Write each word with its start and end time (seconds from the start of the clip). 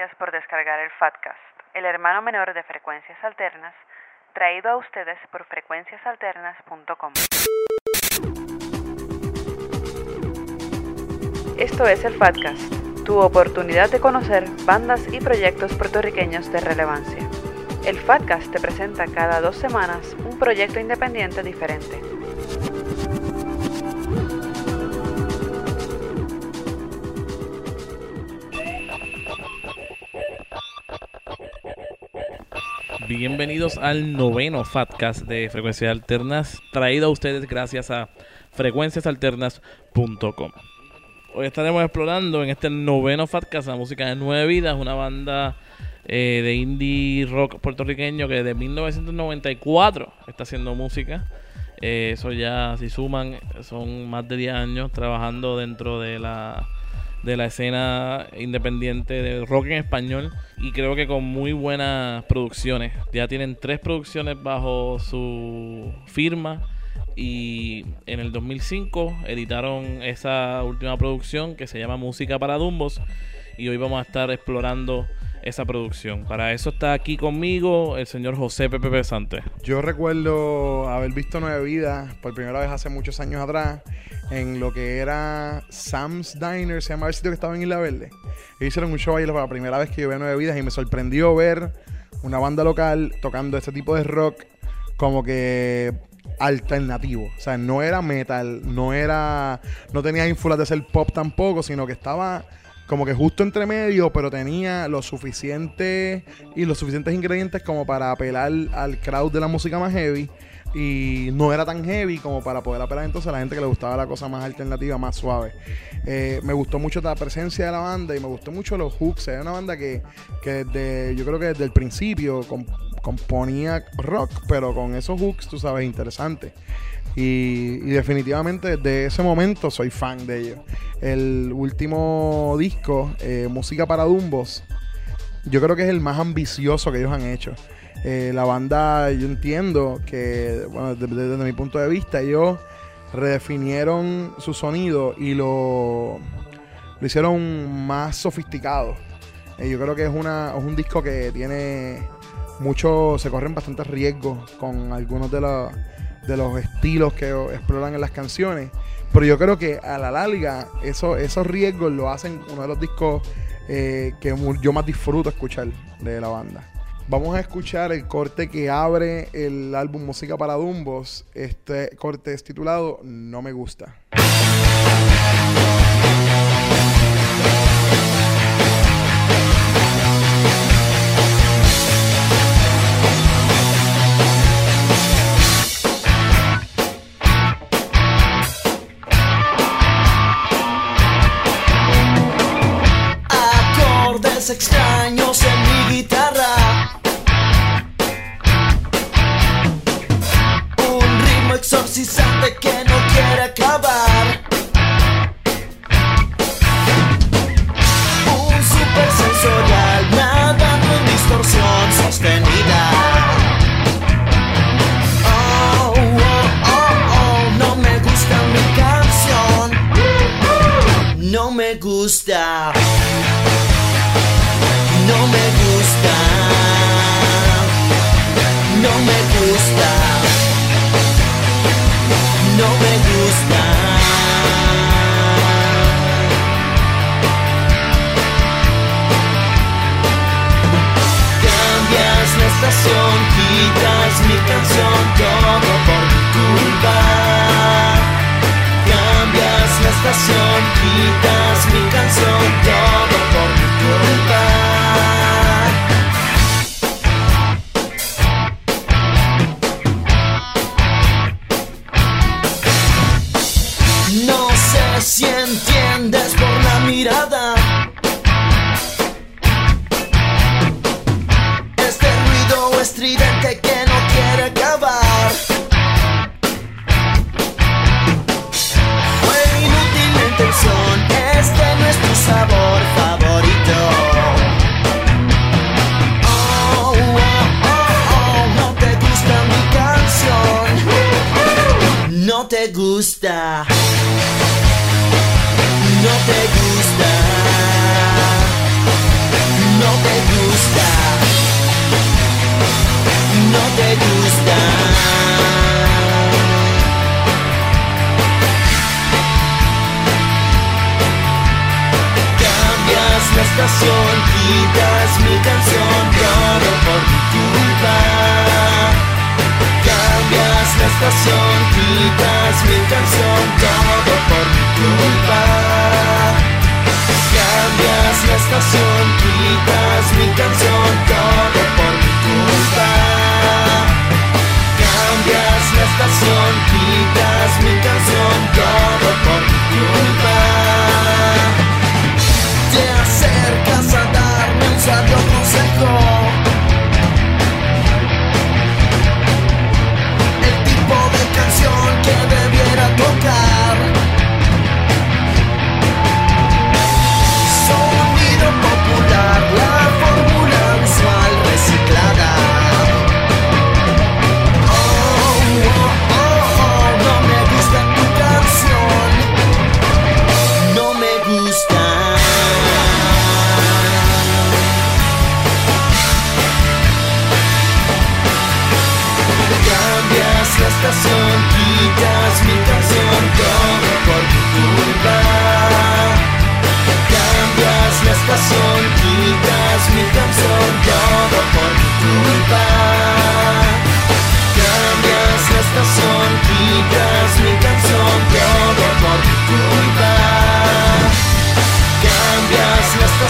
gracias 0.00 0.18
por 0.18 0.32
descargar 0.32 0.80
el 0.80 0.90
Fatcast, 0.92 1.38
el 1.74 1.84
hermano 1.84 2.22
menor 2.22 2.54
de 2.54 2.62
Frecuencias 2.62 3.22
Alternas, 3.22 3.74
traído 4.32 4.70
a 4.70 4.76
ustedes 4.78 5.18
por 5.30 5.44
frecuenciasalternas.com. 5.44 7.12
Esto 11.58 11.86
es 11.86 12.02
el 12.06 12.14
Fatcast, 12.14 13.04
tu 13.04 13.18
oportunidad 13.18 13.90
de 13.90 14.00
conocer 14.00 14.44
bandas 14.64 15.06
y 15.12 15.20
proyectos 15.20 15.76
puertorriqueños 15.76 16.50
de 16.50 16.60
relevancia. 16.60 17.28
El 17.84 17.98
Fatcast 17.98 18.50
te 18.52 18.58
presenta 18.58 19.04
cada 19.04 19.42
dos 19.42 19.56
semanas 19.56 20.14
un 20.14 20.38
proyecto 20.38 20.80
independiente 20.80 21.42
diferente. 21.42 22.19
Bienvenidos 33.10 33.76
al 33.76 34.12
noveno 34.12 34.64
Fatcast 34.64 35.26
de 35.26 35.50
Frecuencias 35.50 35.90
Alternas, 35.90 36.62
traído 36.70 37.08
a 37.08 37.10
ustedes 37.10 37.48
gracias 37.48 37.90
a 37.90 38.08
frecuenciasalternas.com. 38.52 40.52
Hoy 41.34 41.44
estaremos 41.44 41.82
explorando 41.82 42.44
en 42.44 42.50
este 42.50 42.70
noveno 42.70 43.26
Fatcast 43.26 43.66
la 43.66 43.74
música 43.74 44.06
de 44.06 44.14
Nueve 44.14 44.46
Vidas, 44.46 44.76
una 44.76 44.94
banda 44.94 45.56
eh, 46.06 46.40
de 46.44 46.54
indie 46.54 47.26
rock 47.26 47.58
puertorriqueño 47.58 48.28
que 48.28 48.44
desde 48.44 48.54
1994 48.54 50.12
está 50.28 50.44
haciendo 50.44 50.76
música. 50.76 51.26
Eh, 51.80 52.10
eso 52.12 52.30
ya, 52.30 52.76
si 52.78 52.90
suman, 52.90 53.40
son 53.62 54.08
más 54.08 54.28
de 54.28 54.36
10 54.36 54.54
años 54.54 54.92
trabajando 54.92 55.56
dentro 55.56 55.98
de 55.98 56.20
la 56.20 56.68
de 57.22 57.36
la 57.36 57.46
escena 57.46 58.28
independiente 58.36 59.22
de 59.22 59.44
rock 59.44 59.66
en 59.66 59.72
español 59.72 60.32
y 60.58 60.72
creo 60.72 60.96
que 60.96 61.06
con 61.06 61.24
muy 61.24 61.52
buenas 61.52 62.24
producciones. 62.24 62.92
Ya 63.12 63.28
tienen 63.28 63.56
tres 63.60 63.78
producciones 63.80 64.42
bajo 64.42 64.98
su 64.98 65.92
firma 66.06 66.62
y 67.16 67.84
en 68.06 68.20
el 68.20 68.32
2005 68.32 69.24
editaron 69.26 70.02
esa 70.02 70.62
última 70.64 70.96
producción 70.96 71.56
que 71.56 71.66
se 71.66 71.78
llama 71.78 71.96
Música 71.96 72.38
para 72.38 72.56
Dumbos 72.56 73.00
y 73.58 73.68
hoy 73.68 73.76
vamos 73.76 73.98
a 73.98 74.02
estar 74.02 74.30
explorando 74.30 75.06
esa 75.42 75.64
producción. 75.64 76.24
Para 76.24 76.52
eso 76.52 76.70
está 76.70 76.92
aquí 76.92 77.16
conmigo 77.16 77.96
el 77.96 78.06
señor 78.06 78.36
José 78.36 78.68
Pepe 78.68 78.90
Pesante. 78.90 79.42
Yo 79.62 79.82
recuerdo 79.82 80.88
haber 80.88 81.12
visto 81.12 81.40
Nueve 81.40 81.64
Vidas 81.64 82.14
por 82.16 82.34
primera 82.34 82.60
vez 82.60 82.70
hace 82.70 82.88
muchos 82.88 83.20
años 83.20 83.42
atrás 83.42 83.80
en 84.30 84.60
lo 84.60 84.72
que 84.72 84.98
era 84.98 85.64
Sam's 85.70 86.38
Diner, 86.38 86.82
se 86.82 86.90
llama 86.90 87.08
el 87.08 87.14
sitio 87.14 87.30
que 87.30 87.34
estaba 87.34 87.56
en 87.56 87.62
Isla 87.62 87.78
Verde. 87.78 88.10
E 88.60 88.66
hicieron 88.66 88.92
un 88.92 88.98
show 88.98 89.16
ahí 89.16 89.26
la 89.26 89.48
primera 89.48 89.78
vez 89.78 89.90
que 89.90 90.02
yo 90.02 90.08
vi 90.08 90.16
Nueve 90.18 90.36
Vidas 90.36 90.56
y 90.56 90.62
me 90.62 90.70
sorprendió 90.70 91.34
ver 91.34 91.72
una 92.22 92.38
banda 92.38 92.64
local 92.64 93.12
tocando 93.22 93.56
este 93.56 93.72
tipo 93.72 93.94
de 93.94 94.04
rock 94.04 94.44
como 94.96 95.24
que 95.24 95.94
alternativo. 96.38 97.30
O 97.36 97.40
sea, 97.40 97.58
no 97.58 97.82
era 97.82 98.02
metal, 98.02 98.62
no 98.64 98.92
era. 98.92 99.60
No 99.92 100.02
tenía 100.02 100.26
ínfulas 100.28 100.58
de 100.58 100.66
ser 100.66 100.86
pop 100.86 101.10
tampoco, 101.12 101.62
sino 101.62 101.86
que 101.86 101.92
estaba 101.92 102.44
como 102.90 103.06
que 103.06 103.14
justo 103.14 103.44
entre 103.44 103.66
medio, 103.66 104.12
pero 104.12 104.32
tenía 104.32 104.88
lo 104.88 105.00
suficiente 105.00 106.24
y 106.56 106.64
los 106.64 106.76
suficientes 106.76 107.14
ingredientes 107.14 107.62
como 107.62 107.86
para 107.86 108.10
apelar 108.10 108.50
al 108.72 108.98
crowd 108.98 109.30
de 109.30 109.38
la 109.38 109.46
música 109.46 109.78
más 109.78 109.92
heavy. 109.92 110.28
Y 110.74 111.28
no 111.32 111.52
era 111.52 111.64
tan 111.64 111.84
heavy 111.84 112.18
como 112.18 112.42
para 112.42 112.64
poder 112.64 112.82
apelar 112.82 113.04
entonces 113.04 113.28
a 113.28 113.32
la 113.32 113.38
gente 113.38 113.54
que 113.54 113.60
le 113.60 113.68
gustaba 113.68 113.96
la 113.96 114.08
cosa 114.08 114.26
más 114.26 114.42
alternativa, 114.42 114.98
más 114.98 115.14
suave. 115.14 115.52
Eh, 116.04 116.40
me 116.42 116.52
gustó 116.52 116.80
mucho 116.80 117.00
la 117.00 117.14
presencia 117.14 117.66
de 117.66 117.70
la 117.70 117.78
banda 117.78 118.16
y 118.16 118.18
me 118.18 118.26
gustó 118.26 118.50
mucho 118.50 118.76
los 118.76 118.92
hooks. 118.94 119.28
Era 119.28 119.42
una 119.42 119.52
banda 119.52 119.76
que, 119.76 120.02
que 120.42 120.64
desde, 120.64 121.14
yo 121.14 121.24
creo 121.24 121.38
que 121.38 121.46
desde 121.46 121.62
el 121.62 121.70
principio 121.70 122.44
componía 123.02 123.84
rock, 123.98 124.32
pero 124.48 124.74
con 124.74 124.96
esos 124.96 125.20
hooks, 125.20 125.46
tú 125.46 125.60
sabes, 125.60 125.84
interesantes. 125.84 126.52
Y, 127.20 127.80
definitivamente 127.80 128.78
de 128.78 129.04
ese 129.04 129.22
momento 129.22 129.70
soy 129.70 129.90
fan 129.90 130.26
de 130.26 130.40
ellos. 130.40 130.58
El 131.02 131.52
último 131.54 132.56
disco, 132.58 133.14
eh, 133.20 133.46
Música 133.50 133.84
para 133.84 134.04
Dumbos, 134.04 134.64
yo 135.44 135.60
creo 135.60 135.76
que 135.76 135.82
es 135.82 135.90
el 135.90 136.00
más 136.00 136.18
ambicioso 136.18 136.90
que 136.90 136.98
ellos 137.00 137.12
han 137.12 137.26
hecho. 137.26 137.52
Eh, 138.04 138.32
la 138.34 138.44
banda, 138.44 139.10
yo 139.12 139.26
entiendo 139.26 140.00
que, 140.06 140.66
bueno, 140.70 140.94
desde, 140.94 141.44
mi 141.44 141.52
punto 141.52 141.78
de 141.78 141.90
vista, 141.90 142.22
ellos 142.22 142.58
redefinieron 143.12 144.32
su 144.38 144.54
sonido 144.54 145.14
y 145.18 145.34
lo, 145.34 146.20
lo 147.00 147.06
hicieron 147.06 147.86
más 147.86 148.16
sofisticado. 148.16 148.96
Eh, 149.58 149.68
yo 149.68 149.78
creo 149.78 149.94
que 149.94 150.04
es, 150.04 150.10
una, 150.10 150.54
es 150.56 150.64
un 150.64 150.74
disco 150.74 151.02
que 151.02 151.32
tiene 151.32 152.02
mucho, 152.60 153.18
se 153.18 153.28
corren 153.28 153.54
bastantes 153.54 153.86
riesgos 153.86 154.50
con 154.52 154.94
algunos 154.94 155.30
de 155.30 155.42
los 155.42 155.70
de 156.26 156.36
los 156.36 156.58
estilos 156.58 157.12
que 157.12 157.30
exploran 157.52 157.94
en 157.94 158.00
las 158.00 158.10
canciones. 158.10 158.70
Pero 159.12 159.26
yo 159.26 159.38
creo 159.38 159.58
que 159.58 159.78
a 159.78 159.98
la 159.98 160.10
larga 160.10 160.68
eso, 160.82 161.16
esos 161.16 161.46
riesgos 161.46 161.92
lo 161.92 162.10
hacen 162.10 162.40
uno 162.50 162.62
de 162.62 162.68
los 162.68 162.80
discos 162.80 163.22
eh, 163.68 164.12
que 164.20 164.34
yo 164.60 164.72
más 164.72 164.86
disfruto 164.86 165.28
escuchar 165.28 165.68
de 166.00 166.20
la 166.20 166.28
banda. 166.28 166.70
Vamos 167.08 167.34
a 167.34 167.40
escuchar 167.40 167.90
el 167.90 168.06
corte 168.06 168.48
que 168.48 168.70
abre 168.70 169.28
el 169.32 169.74
álbum 169.74 170.04
Música 170.04 170.36
para 170.36 170.54
Dumbos. 170.54 171.24
Este 171.34 171.90
corte 171.96 172.32
es 172.32 172.44
titulado 172.44 173.00
No 173.02 173.42
me 173.42 173.50
gusta. 173.50 173.96
Extraños 194.50 194.99
en 194.99 194.99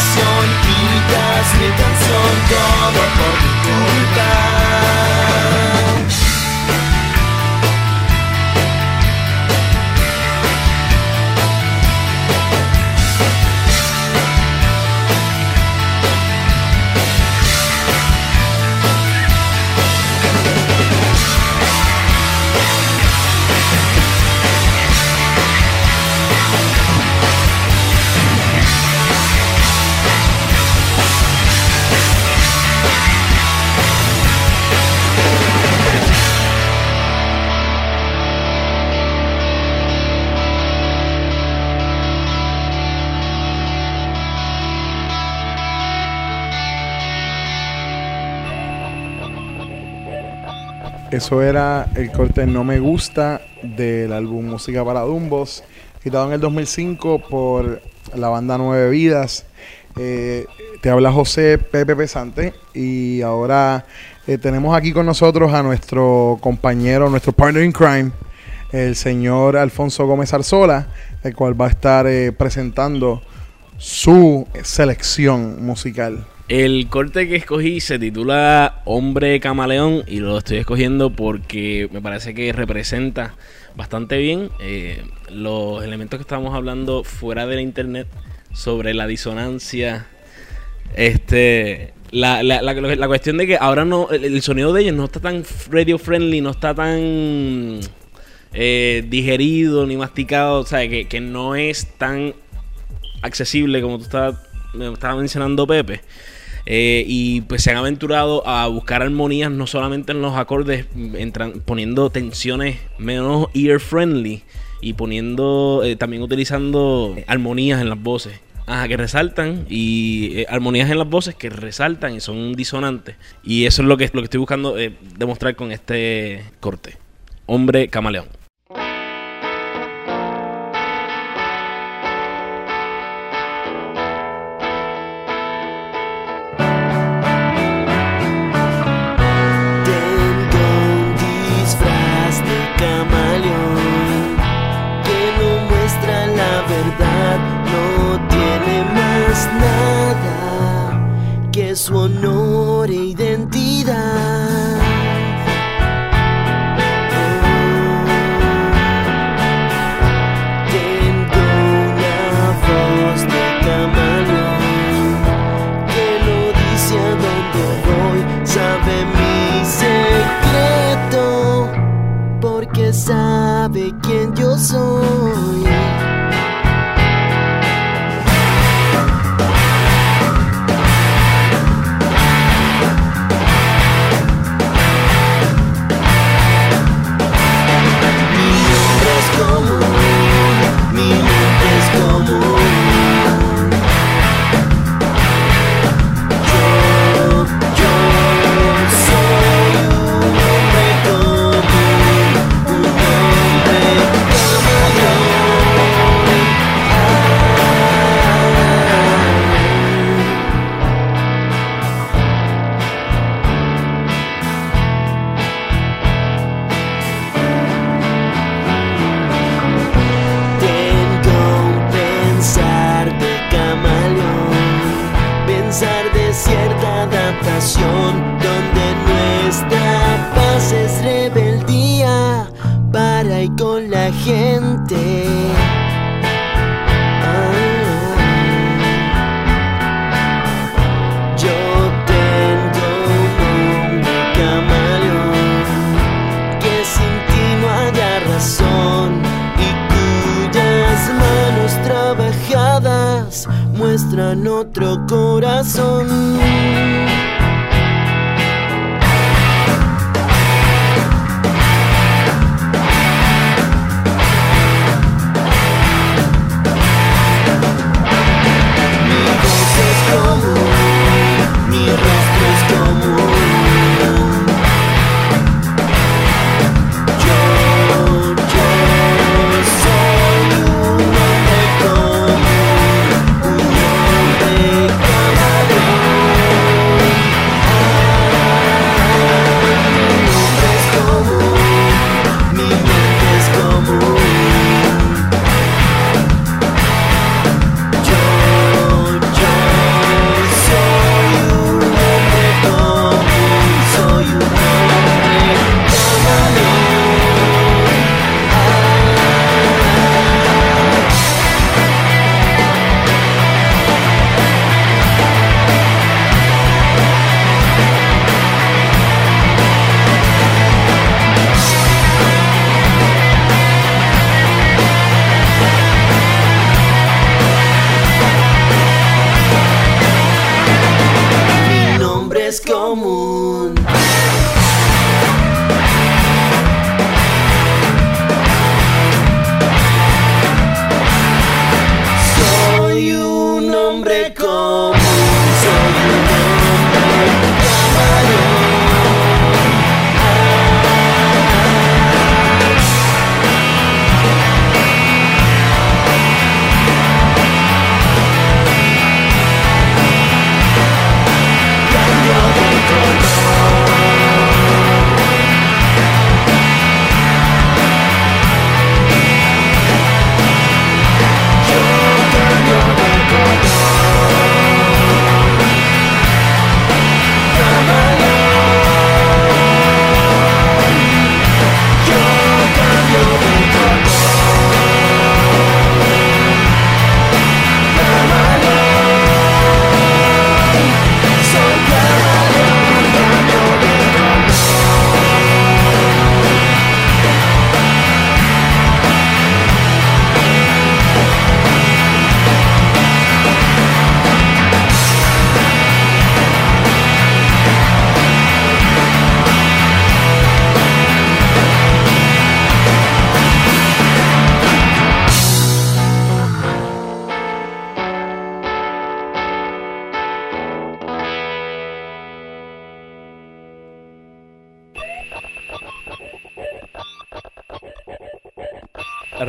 Estación, 0.00 0.47
quitas 0.62 1.55
mi 1.61 1.69
canción, 1.76 2.32
todo 2.49 3.02
por 3.19 3.35
mi 3.43 3.52
culpa. 3.64 4.60
Eso 51.11 51.43
era 51.43 51.91
el 51.97 52.12
corte 52.12 52.47
No 52.47 52.62
Me 52.62 52.79
Gusta 52.79 53.41
del 53.65 54.12
álbum 54.12 54.47
Música 54.47 54.85
para 54.85 55.01
Dumbos, 55.01 55.65
quitado 56.05 56.29
en 56.29 56.35
el 56.35 56.41
2005 56.41 57.23
por 57.29 57.83
la 58.15 58.29
banda 58.29 58.57
Nueve 58.57 58.91
Vidas. 58.91 59.45
Eh, 59.97 60.47
te 60.81 60.89
habla 60.89 61.11
José 61.11 61.59
Pepe 61.59 61.97
Pesante 61.97 62.55
y 62.75 63.23
ahora 63.23 63.87
eh, 64.29 64.39
tenemos 64.39 64.77
aquí 64.77 64.93
con 64.93 65.05
nosotros 65.05 65.53
a 65.53 65.65
nuestro 65.65 66.39
compañero, 66.41 67.11
nuestro 67.11 67.33
partner 67.33 67.65
in 67.65 67.73
crime, 67.73 68.13
el 68.71 68.95
señor 68.95 69.56
Alfonso 69.56 70.06
Gómez 70.06 70.33
Arzola, 70.33 70.87
el 71.25 71.35
cual 71.35 71.61
va 71.61 71.67
a 71.67 71.71
estar 71.71 72.06
eh, 72.06 72.31
presentando 72.31 73.21
su 73.79 74.47
selección 74.63 75.67
musical. 75.67 76.25
El 76.50 76.88
corte 76.88 77.29
que 77.29 77.37
escogí 77.37 77.79
se 77.79 78.00
titula 78.00 78.82
Hombre 78.85 79.38
Camaleón 79.38 80.02
y 80.08 80.19
lo 80.19 80.37
estoy 80.37 80.56
escogiendo 80.56 81.11
porque 81.11 81.88
me 81.93 82.02
parece 82.02 82.35
que 82.35 82.52
representa 82.52 83.37
bastante 83.76 84.19
bien 84.19 84.50
eh, 84.58 85.00
los 85.31 85.85
elementos 85.85 86.19
que 86.19 86.23
estábamos 86.23 86.56
hablando 86.56 87.05
fuera 87.05 87.47
de 87.47 87.55
la 87.55 87.62
internet 87.62 88.08
sobre 88.52 88.94
la 88.94 89.06
disonancia. 89.06 90.08
Este, 90.97 91.94
la, 92.11 92.43
la, 92.43 92.62
la, 92.62 93.06
cuestión 93.06 93.37
de 93.37 93.46
que 93.46 93.56
ahora 93.56 93.85
no, 93.85 94.11
el, 94.11 94.25
el 94.25 94.43
sonido 94.43 94.73
de 94.73 94.82
ellos 94.82 94.96
no 94.96 95.05
está 95.05 95.20
tan 95.20 95.44
radio 95.70 95.99
friendly, 95.99 96.41
no 96.41 96.50
está 96.50 96.75
tan 96.75 97.79
eh, 98.55 99.06
digerido 99.08 99.86
ni 99.86 99.96
masticado, 99.96 100.58
o 100.58 100.67
sea, 100.67 100.81
que, 100.89 101.06
que 101.06 101.20
no 101.20 101.55
es 101.55 101.96
tan 101.96 102.34
accesible 103.22 103.81
como 103.82 103.98
tú 103.98 104.03
estabas, 104.03 104.34
me 104.75 104.93
estaba 104.93 105.15
mencionando 105.15 105.65
Pepe. 105.65 106.01
Eh, 106.67 107.05
y 107.06 107.43
pues 107.43 107.62
se 107.62 107.70
han 107.70 107.76
aventurado 107.76 108.46
a 108.46 108.67
buscar 108.69 109.02
armonías 109.02 109.50
no 109.50 109.67
solamente 109.67 110.12
en 110.12 110.22
los 110.22 110.36
acordes, 110.36 110.86
entran, 111.14 111.60
poniendo 111.64 112.10
tensiones 112.10 112.79
menos 112.98 113.48
ear 113.55 113.81
friendly 113.81 114.43
y 114.81 114.94
poniendo 114.94 115.82
eh, 115.84 115.96
también 115.96 116.22
utilizando 116.22 117.17
armonías 117.26 117.81
en 117.81 117.88
las 117.88 118.00
voces. 118.00 118.40
Ajá, 118.67 118.86
que 118.86 118.96
resaltan 118.96 119.67
y 119.69 120.38
eh, 120.38 120.46
armonías 120.48 120.90
en 120.90 120.98
las 120.98 121.08
voces 121.08 121.34
que 121.34 121.50
resaltan 121.50 122.14
y 122.14 122.20
son 122.20 122.55
disonantes. 122.55 123.17
Y 123.43 123.67
eso 123.67 123.82
es 123.82 123.88
lo 123.88 123.96
que, 123.96 124.10
lo 124.12 124.20
que 124.20 124.24
estoy 124.24 124.38
buscando 124.38 124.76
demostrar 125.19 125.56
con 125.56 125.72
este 125.72 126.44
corte. 126.60 126.96
Hombre 127.46 127.88
camaleón. 127.88 128.40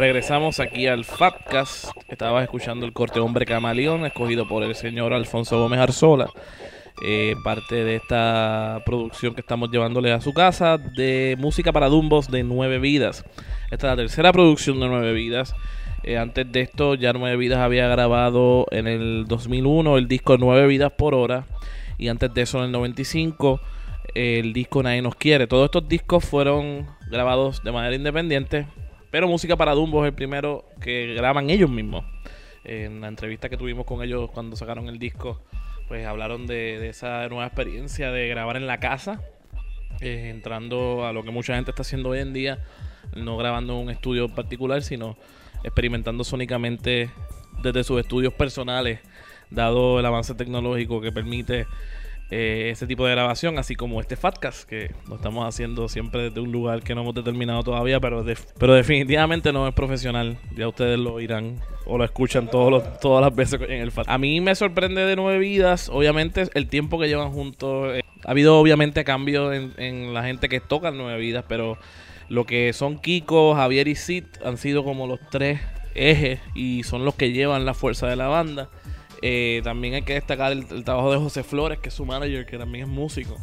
Regresamos 0.01 0.59
aquí 0.59 0.87
al 0.87 1.05
Fatcast. 1.05 1.91
Estabas 2.07 2.41
escuchando 2.41 2.87
el 2.87 2.91
corte 2.91 3.19
Hombre 3.19 3.45
Camaleón, 3.45 4.03
escogido 4.03 4.47
por 4.47 4.63
el 4.63 4.73
señor 4.73 5.13
Alfonso 5.13 5.59
Gómez 5.59 5.79
Arzola. 5.79 6.27
eh, 7.03 7.35
parte 7.43 7.75
de 7.75 7.97
esta 7.97 8.81
producción 8.83 9.35
que 9.35 9.41
estamos 9.41 9.69
llevándole 9.69 10.11
a 10.11 10.19
su 10.19 10.33
casa 10.33 10.79
de 10.79 11.35
música 11.37 11.71
para 11.71 11.87
Dumbos 11.87 12.31
de 12.31 12.41
Nueve 12.41 12.79
Vidas. 12.79 13.23
Esta 13.69 13.75
es 13.75 13.91
la 13.91 13.95
tercera 13.95 14.33
producción 14.33 14.79
de 14.79 14.87
Nueve 14.87 15.13
Vidas. 15.13 15.53
Eh, 16.01 16.17
antes 16.17 16.51
de 16.51 16.61
esto, 16.61 16.95
ya 16.95 17.13
Nueve 17.13 17.37
Vidas 17.37 17.59
había 17.59 17.87
grabado 17.87 18.65
en 18.71 18.87
el 18.87 19.25
2001 19.27 19.99
el 19.99 20.07
disco 20.07 20.35
Nueve 20.39 20.65
Vidas 20.65 20.93
por 20.93 21.13
Hora. 21.13 21.45
Y 21.99 22.07
antes 22.07 22.33
de 22.33 22.41
eso, 22.41 22.57
en 22.57 22.65
el 22.65 22.71
95, 22.71 23.61
el 24.15 24.51
disco 24.51 24.81
Nadie 24.81 25.03
Nos 25.03 25.13
Quiere. 25.13 25.45
Todos 25.45 25.65
estos 25.65 25.87
discos 25.87 26.25
fueron 26.25 26.87
grabados 27.07 27.63
de 27.63 27.71
manera 27.71 27.95
independiente. 27.95 28.65
Pero 29.11 29.27
Música 29.27 29.57
para 29.57 29.73
Dumbo 29.73 30.05
es 30.05 30.09
el 30.09 30.15
primero 30.15 30.65
que 30.79 31.13
graban 31.13 31.49
ellos 31.49 31.69
mismos. 31.69 32.05
En 32.63 33.01
la 33.01 33.09
entrevista 33.09 33.49
que 33.49 33.57
tuvimos 33.57 33.85
con 33.85 34.01
ellos 34.01 34.31
cuando 34.31 34.55
sacaron 34.55 34.87
el 34.87 34.99
disco, 34.99 35.41
pues 35.89 36.07
hablaron 36.07 36.47
de, 36.47 36.87
esa 36.87 37.27
nueva 37.27 37.45
experiencia 37.45 38.11
de 38.11 38.29
grabar 38.29 38.55
en 38.55 38.67
la 38.67 38.79
casa. 38.79 39.21
eh, 39.99 40.29
entrando 40.29 41.05
a 41.05 41.13
lo 41.13 41.23
que 41.23 41.31
mucha 41.31 41.55
gente 41.55 41.71
está 41.71 41.81
haciendo 41.81 42.09
hoy 42.09 42.19
en 42.19 42.31
día. 42.31 42.59
No 43.13 43.35
grabando 43.35 43.73
en 43.73 43.79
un 43.87 43.89
estudio 43.89 44.29
particular, 44.29 44.81
sino 44.81 45.17
experimentando 45.63 46.23
sónicamente 46.23 47.11
desde 47.61 47.83
sus 47.83 47.99
estudios 47.99 48.33
personales, 48.33 49.01
dado 49.49 49.99
el 49.99 50.05
avance 50.05 50.33
tecnológico 50.33 51.01
que 51.01 51.11
permite 51.11 51.67
eh, 52.31 52.69
ese 52.71 52.87
tipo 52.87 53.05
de 53.05 53.11
grabación, 53.11 53.59
así 53.59 53.75
como 53.75 53.99
este 54.01 54.15
Fatcast, 54.15 54.67
que 54.67 54.91
lo 55.09 55.15
estamos 55.17 55.45
haciendo 55.47 55.87
siempre 55.89 56.23
desde 56.23 56.39
un 56.39 56.51
lugar 56.51 56.81
que 56.81 56.95
no 56.95 57.01
hemos 57.01 57.13
determinado 57.13 57.61
todavía, 57.63 57.99
pero, 57.99 58.25
pero 58.57 58.73
definitivamente 58.73 59.51
no 59.53 59.67
es 59.67 59.73
profesional. 59.73 60.37
Ya 60.55 60.67
ustedes 60.67 60.97
lo 60.97 61.19
irán 61.19 61.57
o 61.85 61.97
lo 61.97 62.03
escuchan 62.05 62.49
todos 62.49 62.71
los- 62.71 62.99
todas 62.99 63.21
las 63.21 63.35
veces 63.35 63.59
en 63.61 63.81
el 63.81 63.91
Fatcast. 63.91 64.13
A 64.13 64.17
mí 64.17 64.39
me 64.41 64.55
sorprende 64.55 65.05
de 65.05 65.15
Nueve 65.15 65.39
Vidas, 65.39 65.89
obviamente, 65.89 66.45
el 66.53 66.67
tiempo 66.67 66.97
que 66.99 67.07
llevan 67.07 67.31
juntos. 67.31 67.95
eh, 67.95 68.01
ha 68.25 68.31
habido 68.31 68.57
obviamente 68.59 69.03
cambios 69.03 69.53
en, 69.53 69.73
en 69.77 70.13
la 70.13 70.23
gente 70.23 70.47
que 70.47 70.59
toca 70.59 70.91
Nueve 70.91 71.19
Vidas, 71.19 71.43
pero 71.47 71.77
lo 72.29 72.45
que 72.45 72.71
son 72.71 72.97
Kiko, 72.99 73.55
Javier 73.55 73.87
y 73.89 73.95
Sid 73.95 74.23
han 74.45 74.57
sido 74.57 74.83
como 74.83 75.05
los 75.07 75.19
tres 75.31 75.59
ejes 75.95 76.39
y 76.55 76.83
son 76.83 77.03
los 77.03 77.15
que 77.15 77.33
llevan 77.33 77.65
la 77.65 77.73
fuerza 77.73 78.07
de 78.07 78.15
la 78.15 78.27
banda. 78.27 78.69
Eh, 79.21 79.61
también 79.63 79.93
hay 79.93 80.01
que 80.01 80.13
destacar 80.13 80.51
el, 80.51 80.83
trabajo 80.83 81.11
de 81.11 81.17
José 81.17 81.43
Flores, 81.43 81.79
que 81.79 81.89
es 81.89 81.95
su 81.95 82.05
manager, 82.05 82.45
que 82.45 82.57
también 82.57 82.85
es 82.85 82.89
músico 82.89 83.37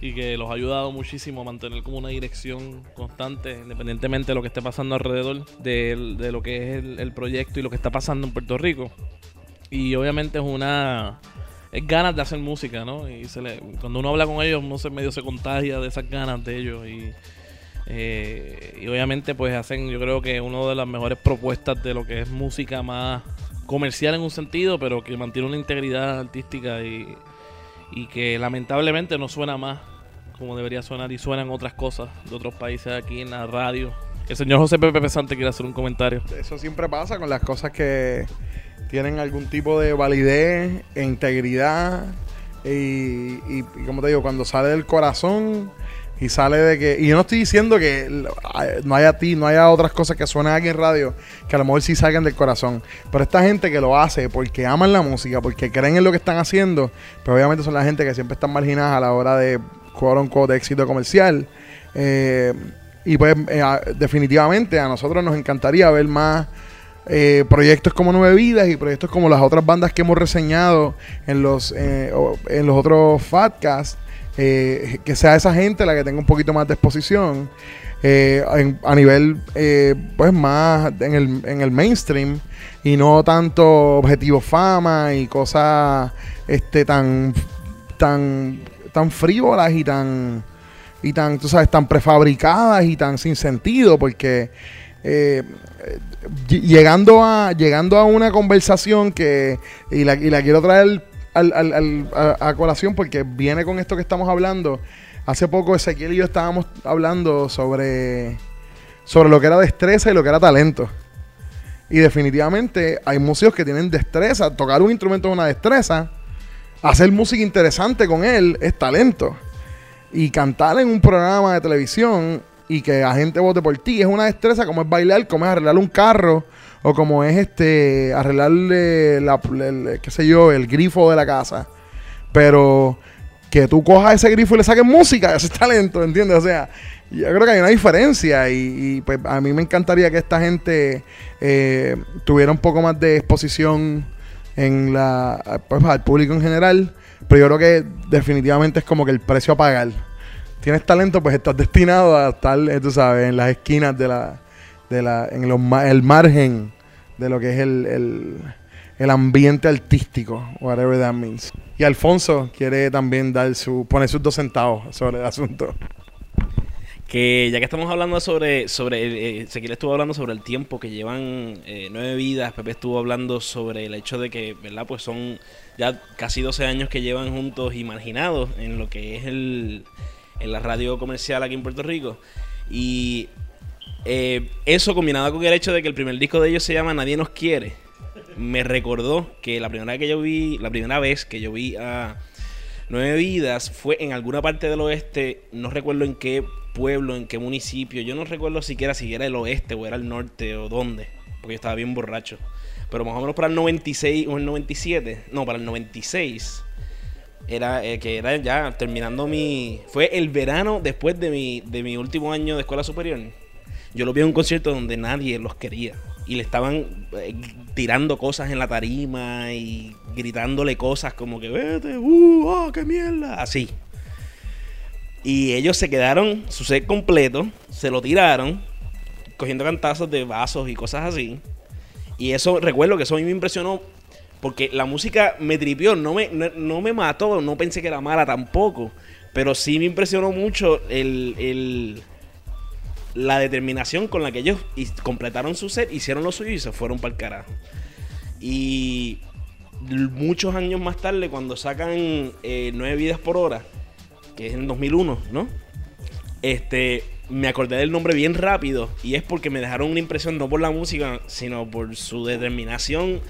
y 0.00 0.14
que 0.14 0.36
los 0.36 0.50
ha 0.50 0.54
ayudado 0.54 0.90
muchísimo 0.90 1.42
a 1.42 1.44
mantener 1.44 1.82
como 1.84 1.98
una 1.98 2.08
dirección 2.08 2.82
constante, 2.94 3.60
independientemente 3.62 4.32
de 4.32 4.34
lo 4.34 4.42
que 4.42 4.48
esté 4.48 4.60
pasando 4.60 4.96
alrededor 4.96 5.46
de, 5.58 5.94
lo 6.32 6.42
que 6.42 6.70
es 6.70 6.84
el, 6.98 7.12
proyecto 7.12 7.60
y 7.60 7.62
lo 7.62 7.70
que 7.70 7.76
está 7.76 7.90
pasando 7.90 8.26
en 8.26 8.32
Puerto 8.32 8.58
Rico. 8.58 8.90
Y 9.70 9.94
obviamente 9.94 10.38
es 10.38 10.44
una 10.44 11.20
es 11.70 11.86
ganas 11.86 12.16
de 12.16 12.22
hacer 12.22 12.40
música, 12.40 12.84
¿no? 12.84 13.08
Y 13.08 13.26
se 13.26 13.40
le, 13.40 13.60
cuando 13.80 14.00
uno 14.00 14.10
habla 14.10 14.26
con 14.26 14.42
ellos, 14.42 14.62
uno 14.62 14.76
se 14.76 14.90
medio 14.90 15.12
se 15.12 15.22
contagia 15.22 15.78
de 15.78 15.88
esas 15.88 16.10
ganas 16.10 16.44
de 16.44 16.56
ellos 16.56 16.86
y 16.86 17.12
Eh, 17.86 18.78
y 18.80 18.86
obviamente 18.86 19.34
pues 19.34 19.54
hacen 19.54 19.90
yo 19.90 19.98
creo 19.98 20.22
que 20.22 20.40
una 20.40 20.64
de 20.66 20.74
las 20.74 20.86
mejores 20.86 21.18
propuestas 21.18 21.82
de 21.82 21.94
lo 21.94 22.06
que 22.06 22.20
es 22.20 22.28
música 22.30 22.82
más 22.82 23.22
comercial 23.66 24.14
en 24.14 24.20
un 24.20 24.30
sentido, 24.30 24.78
pero 24.78 25.02
que 25.04 25.16
mantiene 25.16 25.48
una 25.48 25.56
integridad 25.56 26.20
artística 26.20 26.82
y, 26.82 27.16
y 27.92 28.06
que 28.08 28.38
lamentablemente 28.38 29.18
no 29.18 29.28
suena 29.28 29.56
más 29.56 29.80
como 30.38 30.56
debería 30.56 30.82
sonar 30.82 31.12
y 31.12 31.18
suenan 31.18 31.50
otras 31.50 31.72
cosas 31.74 32.08
de 32.28 32.34
otros 32.34 32.54
países 32.54 32.92
aquí 32.92 33.20
en 33.20 33.30
la 33.30 33.46
radio. 33.46 33.92
El 34.28 34.36
señor 34.36 34.58
José 34.58 34.78
Pepe 34.78 35.00
Pesante 35.00 35.36
quiere 35.36 35.50
hacer 35.50 35.64
un 35.66 35.72
comentario. 35.72 36.22
Eso 36.38 36.58
siempre 36.58 36.88
pasa 36.88 37.18
con 37.18 37.28
las 37.30 37.40
cosas 37.42 37.70
que 37.70 38.26
tienen 38.90 39.18
algún 39.20 39.46
tipo 39.46 39.78
de 39.78 39.92
validez 39.92 40.82
e 40.94 41.02
integridad. 41.04 42.06
Y, 42.64 42.68
y- 42.68 43.64
y 43.76 43.84
como 43.86 44.00
te 44.02 44.08
digo, 44.08 44.22
cuando 44.22 44.44
sale 44.44 44.68
del 44.68 44.86
corazón 44.86 45.70
y 46.22 46.28
sale 46.28 46.56
de 46.56 46.78
que. 46.78 46.96
Y 47.00 47.08
yo 47.08 47.16
no 47.16 47.22
estoy 47.22 47.40
diciendo 47.40 47.80
que 47.80 48.08
no 48.84 48.94
haya 48.94 49.18
ti, 49.18 49.34
no 49.34 49.46
haya 49.46 49.68
otras 49.68 49.92
cosas 49.92 50.16
que 50.16 50.24
suenan 50.26 50.54
aquí 50.54 50.68
en 50.68 50.76
radio 50.76 51.14
que 51.48 51.56
a 51.56 51.58
lo 51.58 51.64
mejor 51.64 51.82
sí 51.82 51.96
salgan 51.96 52.22
del 52.22 52.36
corazón. 52.36 52.80
Pero 53.10 53.24
esta 53.24 53.42
gente 53.42 53.72
que 53.72 53.80
lo 53.80 53.98
hace 53.98 54.28
porque 54.28 54.64
aman 54.64 54.92
la 54.92 55.02
música, 55.02 55.40
porque 55.40 55.72
creen 55.72 55.96
en 55.96 56.04
lo 56.04 56.12
que 56.12 56.18
están 56.18 56.38
haciendo, 56.38 56.92
pero 57.24 57.34
obviamente 57.34 57.64
son 57.64 57.74
la 57.74 57.82
gente 57.82 58.04
que 58.04 58.14
siempre 58.14 58.34
están 58.34 58.52
marginadas 58.52 58.96
a 58.96 59.00
la 59.00 59.12
hora 59.12 59.36
de 59.36 59.58
quote 59.92 60.52
de 60.52 60.56
éxito 60.56 60.86
comercial. 60.86 61.48
Eh, 61.94 62.54
y 63.04 63.18
pues 63.18 63.34
eh, 63.48 63.62
definitivamente 63.96 64.78
a 64.78 64.86
nosotros 64.86 65.24
nos 65.24 65.36
encantaría 65.36 65.90
ver 65.90 66.06
más 66.06 66.46
eh, 67.06 67.44
proyectos 67.48 67.92
como 67.92 68.12
Nueve 68.12 68.36
Vidas 68.36 68.68
y 68.68 68.76
proyectos 68.76 69.10
como 69.10 69.28
las 69.28 69.40
otras 69.40 69.66
bandas 69.66 69.92
que 69.92 70.02
hemos 70.02 70.16
reseñado 70.16 70.94
en 71.26 71.42
los, 71.42 71.74
eh, 71.76 72.12
en 72.48 72.66
los 72.66 72.76
otros 72.76 73.22
Fatcasts, 73.22 73.98
eh, 74.36 74.98
que 75.04 75.14
sea 75.16 75.36
esa 75.36 75.52
gente 75.54 75.84
la 75.86 75.94
que 75.94 76.04
tenga 76.04 76.18
un 76.18 76.26
poquito 76.26 76.52
más 76.52 76.66
de 76.66 76.74
exposición 76.74 77.48
eh, 78.02 78.44
a 78.82 78.94
nivel 78.94 79.40
eh, 79.54 79.94
pues 80.16 80.32
más 80.32 80.92
en 81.00 81.14
el, 81.14 81.42
en 81.44 81.60
el 81.60 81.70
mainstream 81.70 82.40
y 82.82 82.96
no 82.96 83.22
tanto 83.22 83.98
objetivo 83.98 84.40
fama 84.40 85.14
y 85.14 85.26
cosas 85.28 86.10
este 86.48 86.84
tan 86.84 87.32
tan 87.98 88.60
tan 88.92 89.10
frívolas 89.10 89.70
y 89.72 89.84
tan 89.84 90.42
y 91.02 91.12
tan 91.12 91.38
tú 91.38 91.48
sabes 91.48 91.70
tan 91.70 91.86
prefabricadas 91.86 92.84
y 92.84 92.96
tan 92.96 93.18
sin 93.18 93.36
sentido 93.36 93.98
porque 93.98 94.50
ll- 96.48 96.60
llegando 96.62 97.24
a 97.24 97.52
llegando 97.52 97.98
a 97.98 98.04
una 98.04 98.30
conversación 98.30 99.12
que 99.12 99.58
y 99.90 100.04
la, 100.04 100.14
y 100.14 100.30
la 100.30 100.42
quiero 100.42 100.60
traer 100.62 101.04
al, 101.34 101.52
al- 101.52 102.36
a 102.40 102.54
colación 102.54 102.94
porque 102.94 103.22
viene 103.22 103.64
con 103.64 103.78
esto 103.78 103.96
que 103.96 104.02
estamos 104.02 104.28
hablando. 104.28 104.80
Hace 105.24 105.46
poco 105.48 105.74
Ezequiel 105.76 106.12
y 106.12 106.16
yo 106.16 106.24
estábamos 106.24 106.66
hablando 106.84 107.48
sobre 107.48 108.38
sobre 109.04 109.28
lo 109.28 109.40
que 109.40 109.46
era 109.48 109.58
destreza 109.58 110.10
y 110.10 110.14
lo 110.14 110.22
que 110.22 110.28
era 110.28 110.40
talento. 110.40 110.88
Y 111.90 111.98
definitivamente 111.98 112.98
hay 113.04 113.18
músicos 113.18 113.54
que 113.54 113.64
tienen 113.64 113.90
destreza. 113.90 114.54
Tocar 114.56 114.80
un 114.82 114.90
instrumento 114.90 115.28
es 115.28 115.34
una 115.34 115.46
destreza. 115.46 116.10
Hacer 116.82 117.12
música 117.12 117.42
interesante 117.42 118.06
con 118.06 118.24
él 118.24 118.56
es 118.60 118.78
talento. 118.78 119.36
Y 120.12 120.30
cantar 120.30 120.78
en 120.80 120.88
un 120.88 121.00
programa 121.00 121.54
de 121.54 121.60
televisión 121.60 122.42
y 122.68 122.80
que 122.80 123.00
la 123.00 123.14
gente 123.14 123.40
vote 123.40 123.60
por 123.60 123.76
ti 123.78 124.00
es 124.00 124.06
una 124.06 124.24
destreza 124.24 124.64
como 124.64 124.82
es 124.82 124.88
bailar, 124.88 125.26
como 125.26 125.44
es 125.44 125.50
arreglar 125.50 125.76
un 125.76 125.86
carro 125.88 126.44
o 126.82 126.94
como 126.94 127.24
es 127.24 127.36
este 127.36 128.12
arreglarle 128.14 129.20
la, 129.20 129.40
el- 129.54 130.00
qué 130.00 130.10
sé 130.10 130.26
yo, 130.26 130.52
el 130.52 130.66
grifo 130.66 131.10
de 131.10 131.16
la 131.16 131.26
casa. 131.26 131.68
Pero 132.32 132.98
que 133.50 133.68
tú 133.68 133.84
cojas 133.84 134.14
ese 134.14 134.30
grifo 134.30 134.54
y 134.54 134.58
le 134.58 134.64
saques 134.64 134.84
música, 134.84 135.34
ese 135.34 135.46
es 135.46 135.52
talento, 135.58 136.02
¿entiendes? 136.02 136.38
O 136.38 136.40
sea, 136.40 136.68
yo 137.10 137.26
creo 137.28 137.44
que 137.44 137.50
hay 137.50 137.58
una 137.60 137.68
diferencia 137.68 138.48
y, 138.48 139.02
pues 139.02 139.18
a 139.24 139.40
mí 139.40 139.52
me 139.52 139.62
encantaría 139.62 140.10
que 140.10 140.18
esta 140.18 140.40
gente 140.40 141.04
eh, 141.40 141.96
tuviera 142.24 142.50
un 142.50 142.58
poco 142.58 142.80
más 142.80 142.98
de 142.98 143.16
exposición 143.18 144.06
en 144.56 144.92
la 144.94 145.60
pues, 145.68 145.84
al 145.84 146.02
público 146.02 146.32
en 146.32 146.40
general, 146.40 146.94
pero 147.28 147.40
yo 147.48 147.56
creo 147.56 147.58
que 147.58 147.86
definitivamente 148.08 148.78
es 148.80 148.84
como 148.84 149.04
que 149.04 149.10
el 149.10 149.20
precio 149.20 149.54
a 149.54 149.56
pagar. 149.56 149.88
Tienes 150.60 150.86
talento, 150.86 151.22
pues 151.22 151.34
estás 151.34 151.56
destinado 151.56 152.16
a 152.16 152.30
estar, 152.30 152.58
eh, 152.58 152.80
tú 152.80 152.90
sabes, 152.90 153.28
en 153.28 153.36
las 153.36 153.50
esquinas 153.50 153.98
de 153.98 154.08
la, 154.08 154.40
de 154.92 155.02
la, 155.02 155.28
en 155.30 155.48
los 155.48 155.58
el 155.84 156.02
margen 156.02 156.72
de 157.18 157.28
lo 157.28 157.40
que 157.40 157.54
es 157.54 157.58
el, 157.58 157.86
el, 157.86 158.36
el 158.98 159.10
ambiente 159.10 159.68
artístico, 159.68 160.46
whatever 160.60 160.98
that 160.98 161.14
means. 161.14 161.50
Y 161.78 161.84
Alfonso 161.84 162.50
quiere 162.56 162.90
también 162.90 163.32
dar 163.32 163.54
su, 163.54 163.86
poner 163.88 164.08
sus 164.08 164.22
dos 164.22 164.34
centavos 164.34 164.94
sobre 164.94 165.18
el 165.18 165.24
asunto. 165.24 165.74
Que 167.08 167.50
ya 167.52 167.58
que 167.58 167.64
estamos 167.64 167.90
hablando 167.90 168.20
sobre, 168.20 168.68
sobre 168.68 169.02
eh, 169.02 169.40
Ezequiel 169.42 169.72
estuvo 169.72 169.92
hablando 169.92 170.14
sobre 170.14 170.32
el 170.32 170.42
tiempo 170.42 170.80
que 170.80 170.88
llevan 170.88 171.60
eh, 171.66 171.88
nueve 171.90 172.14
vidas, 172.14 172.52
Pepe 172.54 172.70
estuvo 172.70 172.98
hablando 172.98 173.40
sobre 173.40 173.84
el 173.84 173.94
hecho 173.94 174.18
de 174.18 174.30
que, 174.30 174.54
¿verdad? 174.62 174.86
Pues 174.86 175.02
son 175.02 175.38
ya 175.76 176.00
casi 176.16 176.40
12 176.40 176.64
años 176.64 176.88
que 176.88 177.02
llevan 177.02 177.30
juntos 177.30 177.74
y 177.74 177.84
marginados 177.84 178.50
en 178.58 178.78
lo 178.78 178.88
que 178.88 179.16
es 179.16 179.26
el, 179.26 179.84
en 180.40 180.52
la 180.52 180.60
radio 180.60 180.98
comercial 180.98 181.42
aquí 181.42 181.54
en 181.54 181.62
Puerto 181.62 181.82
Rico. 181.82 182.18
Y 182.70 183.28
eh, 184.04 184.48
eso 184.66 184.94
combinado 184.94 185.32
con 185.32 185.44
el 185.44 185.52
hecho 185.52 185.72
de 185.72 185.82
que 185.82 185.88
el 185.88 185.94
primer 185.94 186.18
disco 186.18 186.40
de 186.40 186.50
ellos 186.50 186.62
se 186.62 186.74
llama 186.74 186.94
Nadie 186.94 187.16
nos 187.16 187.30
quiere, 187.30 187.74
me 188.36 188.64
recordó 188.64 189.30
que 189.42 189.60
la 189.60 189.68
primera 189.68 189.98
que 189.98 190.08
yo 190.08 190.20
vi, 190.20 190.58
la 190.58 190.70
primera 190.70 190.98
vez 190.98 191.24
que 191.24 191.40
yo 191.40 191.52
vi 191.52 191.76
a 191.76 192.16
Nueve 192.88 193.16
Vidas 193.16 193.70
fue 193.70 193.96
en 194.00 194.12
alguna 194.12 194.42
parte 194.42 194.68
del 194.68 194.80
oeste, 194.80 195.42
no 195.52 195.70
recuerdo 195.70 196.04
en 196.04 196.14
qué 196.14 196.44
pueblo, 196.74 197.16
en 197.16 197.26
qué 197.26 197.38
municipio, 197.38 198.02
yo 198.02 198.14
no 198.14 198.24
recuerdo 198.24 198.62
siquiera 198.62 198.94
si 198.94 199.14
era 199.14 199.26
el 199.26 199.36
oeste 199.36 199.74
o 199.74 199.86
era 199.86 199.96
el 199.96 200.08
norte 200.08 200.56
o 200.56 200.68
dónde, 200.68 201.08
porque 201.40 201.54
yo 201.54 201.56
estaba 201.56 201.74
bien 201.74 201.94
borracho. 201.94 202.38
Pero 202.90 203.04
más 203.04 203.14
o 203.14 203.20
menos 203.20 203.34
para 203.34 203.48
el 203.48 203.54
96 203.54 204.26
o 204.28 204.36
el 204.36 204.44
97, 204.44 205.24
no, 205.32 205.46
para 205.46 205.58
el 205.58 205.64
96, 205.64 206.64
era 207.48 207.84
eh, 207.84 207.98
que 207.98 208.18
era 208.18 208.36
ya 208.36 208.76
terminando 208.76 209.26
mi... 209.26 209.80
Fue 209.88 210.10
el 210.12 210.28
verano 210.28 210.80
después 210.82 211.18
de 211.18 211.30
mi, 211.30 211.62
de 211.64 211.82
mi 211.82 211.96
último 211.96 212.32
año 212.32 212.56
de 212.56 212.60
escuela 212.62 212.84
superior. 212.84 213.20
Yo 213.94 214.04
lo 214.06 214.12
vi 214.12 214.20
en 214.20 214.28
un 214.28 214.32
concierto 214.32 214.72
donde 214.72 214.96
nadie 214.96 215.38
los 215.38 215.54
quería. 215.54 215.94
Y 216.26 216.36
le 216.36 216.42
estaban 216.42 217.08
eh, 217.12 217.34
tirando 217.74 218.16
cosas 218.16 218.50
en 218.50 218.58
la 218.58 218.68
tarima 218.68 219.52
y 219.52 219.94
gritándole 220.14 220.76
cosas 220.76 221.14
como 221.14 221.40
que 221.40 221.48
vete, 221.48 221.98
uh, 221.98 222.50
ah, 222.50 222.70
qué 222.72 222.84
mierda. 222.84 223.42
Así. 223.42 223.68
Y 225.24 225.52
ellos 225.52 225.76
se 225.76 225.88
quedaron 225.90 226.44
su 226.48 226.64
set 226.64 226.86
completo, 226.86 227.48
se 227.70 227.90
lo 227.90 228.00
tiraron, 228.02 228.60
cogiendo 229.36 229.64
cantazos 229.64 230.10
de 230.10 230.24
vasos 230.24 230.68
y 230.68 230.74
cosas 230.74 231.12
así. 231.12 231.40
Y 232.18 232.32
eso, 232.32 232.60
recuerdo 232.60 232.96
que 232.96 233.02
eso 233.04 233.14
a 233.16 233.18
mí 233.18 233.24
me 233.24 233.30
impresionó 233.30 233.82
porque 234.40 234.70
la 234.72 234.84
música 234.84 235.36
me 235.38 235.58
tripió, 235.58 235.94
no 235.94 236.14
me, 236.14 236.28
no 236.28 236.80
me 236.80 236.92
mató, 236.92 237.40
no 237.40 237.56
pensé 237.56 237.80
que 237.82 237.88
era 237.88 238.00
mala 238.00 238.26
tampoco. 238.26 238.90
Pero 239.32 239.54
sí 239.54 239.78
me 239.78 239.84
impresionó 239.86 240.30
mucho 240.32 240.80
el, 240.88 241.34
el- 241.38 242.02
la 243.14 243.38
determinación 243.38 244.08
con 244.08 244.22
la 244.22 244.32
que 244.32 244.40
ellos 244.40 244.58
completaron 245.02 245.54
su 245.54 245.68
set, 245.68 245.92
hicieron 245.92 246.22
lo 246.24 246.32
suyo 246.32 246.50
y 246.50 246.58
se 246.58 246.72
fueron 246.72 246.98
para 246.98 247.12
el 247.12 247.18
carajo. 247.18 247.52
Y 248.40 249.18
muchos 249.80 250.54
años 250.54 250.80
más 250.80 250.96
tarde, 250.96 251.28
cuando 251.28 251.56
sacan 251.56 252.32
eh, 252.42 252.70
Nueve 252.74 252.96
Vidas 252.96 253.18
por 253.18 253.36
Hora, 253.36 253.62
que 254.36 254.46
es 254.46 254.54
en 254.54 254.66
2001, 254.66 255.18
¿no? 255.32 255.48
Este, 256.42 257.04
me 257.28 257.48
acordé 257.48 257.76
del 257.76 257.92
nombre 257.92 258.14
bien 258.14 258.34
rápido 258.34 258.88
y 259.02 259.14
es 259.14 259.22
porque 259.22 259.50
me 259.50 259.60
dejaron 259.60 259.90
una 259.90 260.00
impresión 260.00 260.38
no 260.38 260.48
por 260.48 260.60
la 260.60 260.70
música, 260.70 261.20
sino 261.26 261.70
por 261.70 261.94
su 261.96 262.24
determinación 262.24 263.20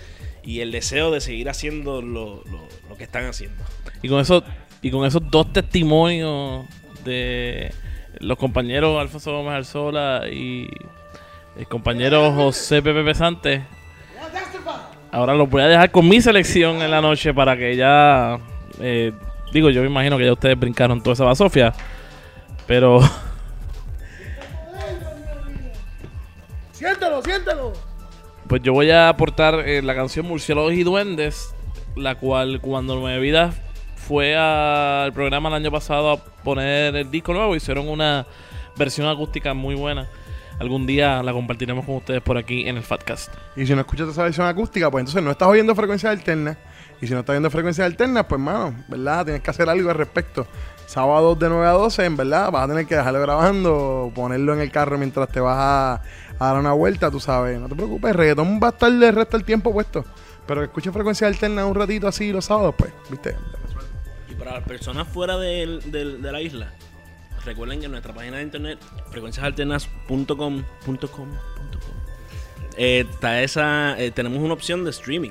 y 0.42 0.60
el 0.60 0.72
deseo 0.72 1.10
de 1.10 1.20
seguir 1.20 1.48
haciendo 1.50 2.00
lo, 2.02 2.42
lo- 2.50 2.68
lo 2.88 2.96
que 2.96 3.04
están 3.04 3.26
haciendo. 3.26 3.62
Y 4.02 4.08
con 4.08 4.20
eso, 4.20 4.42
y 4.80 4.90
con 4.90 5.06
esos 5.06 5.22
dos 5.30 5.52
testimonios 5.52 6.66
de 7.04 7.72
los 8.20 8.38
compañeros 8.38 9.00
Alfonso 9.00 9.32
Gómez 9.32 9.54
Arzola 9.54 10.28
y 10.30 10.68
el 11.56 11.66
compañero 11.66 12.32
José 12.32 12.82
Pepe 12.82 13.02
Pesante, 13.04 13.62
ahora 15.10 15.34
los 15.34 15.48
voy 15.50 15.62
a 15.62 15.66
dejar 15.68 15.90
con 15.90 16.08
mi 16.08 16.20
selección 16.20 16.82
en 16.82 16.90
la 16.90 17.00
noche 17.00 17.34
para 17.34 17.56
que 17.56 17.76
ya, 17.76 18.38
eh, 18.80 19.12
digo, 19.52 19.70
yo 19.70 19.82
me 19.82 19.88
imagino 19.88 20.16
que 20.18 20.24
ya 20.24 20.32
ustedes 20.32 20.58
brincaron 20.58 21.02
toda 21.02 21.14
esa 21.14 21.24
basofia, 21.24 21.74
pero 22.66 23.00
Siéntelo, 26.72 27.22
siéntelo. 27.22 27.72
pues 28.48 28.62
yo 28.62 28.72
voy 28.72 28.90
a 28.90 29.08
aportar 29.08 29.68
eh, 29.68 29.82
la 29.82 29.94
canción 29.94 30.26
Murciélagos 30.26 30.72
y 30.72 30.82
Duendes, 30.82 31.54
la 31.94 32.16
cual 32.16 32.60
cuando 32.60 32.96
Nueve 32.96 33.20
Vidas 33.20 33.54
fue 34.06 34.36
al 34.36 35.12
programa 35.12 35.48
el 35.48 35.54
año 35.54 35.70
pasado 35.70 36.10
a 36.10 36.16
poner 36.16 36.96
el 36.96 37.10
disco 37.10 37.32
nuevo, 37.32 37.54
hicieron 37.54 37.88
una 37.88 38.26
versión 38.76 39.06
acústica 39.08 39.54
muy 39.54 39.74
buena. 39.74 40.08
algún 40.58 40.86
día 40.86 41.22
la 41.22 41.32
compartiremos 41.32 41.84
con 41.84 41.96
ustedes 41.96 42.20
por 42.20 42.36
aquí 42.36 42.68
en 42.68 42.76
el 42.76 42.82
Fatcast. 42.82 43.32
Y 43.56 43.66
si 43.66 43.74
no 43.74 43.80
escuchas 43.80 44.08
esa 44.08 44.24
versión 44.24 44.46
acústica, 44.46 44.90
pues 44.90 45.02
entonces 45.02 45.22
no 45.22 45.30
estás 45.30 45.48
oyendo 45.48 45.74
frecuencias 45.74 46.12
alternas. 46.12 46.56
Y 47.00 47.06
si 47.06 47.14
no 47.14 47.20
estás 47.20 47.34
oyendo 47.34 47.50
frecuencias 47.50 47.84
alternas, 47.84 48.26
pues, 48.28 48.40
mano, 48.40 48.74
¿verdad? 48.86 49.24
Tienes 49.24 49.42
que 49.42 49.50
hacer 49.50 49.68
algo 49.68 49.90
al 49.90 49.96
respecto. 49.96 50.46
Sábado 50.86 51.34
de 51.34 51.48
9 51.48 51.66
a 51.66 51.70
12, 51.70 52.04
en 52.04 52.16
verdad, 52.16 52.52
vas 52.52 52.64
a 52.64 52.68
tener 52.68 52.86
que 52.86 52.94
dejarlo 52.94 53.20
grabando, 53.20 54.12
ponerlo 54.14 54.52
en 54.54 54.60
el 54.60 54.70
carro 54.70 54.98
mientras 54.98 55.28
te 55.28 55.40
vas 55.40 55.56
a, 55.58 56.02
dar 56.38 56.56
una 56.56 56.72
vuelta, 56.72 57.10
tú 57.10 57.18
sabes. 57.18 57.58
No 57.58 57.68
te 57.68 57.74
preocupes, 57.74 58.14
reggaetón 58.14 58.60
va 58.62 58.68
a 58.68 58.70
estar 58.70 58.90
el 58.90 59.14
resto 59.14 59.36
del 59.36 59.44
tiempo 59.44 59.72
puesto. 59.72 60.04
Pero 60.46 60.60
que 60.60 60.66
escuches 60.66 60.92
frecuencias 60.92 61.28
alternas 61.28 61.64
un 61.64 61.74
ratito 61.74 62.06
así 62.06 62.32
los 62.32 62.44
sábados, 62.44 62.74
pues, 62.76 62.92
¿viste? 63.10 63.36
Para 64.42 64.58
las 64.58 64.66
personas 64.66 65.06
fuera 65.06 65.38
de 65.38 66.18
la 66.20 66.40
isla, 66.40 66.72
recuerden 67.44 67.78
que 67.78 67.84
en 67.84 67.92
nuestra 67.92 68.12
página 68.12 68.38
de 68.38 68.42
internet, 68.42 68.76
frecuenciasalternas.com, 69.12 70.04
punto 70.08 70.36
com, 70.36 70.64
punto 70.84 71.10
com, 71.12 71.28
eh, 72.76 73.06
está 73.08 73.40
esa, 73.44 73.96
eh, 74.00 74.10
tenemos 74.10 74.40
una 74.40 74.54
opción 74.54 74.82
de 74.82 74.90
streaming. 74.90 75.30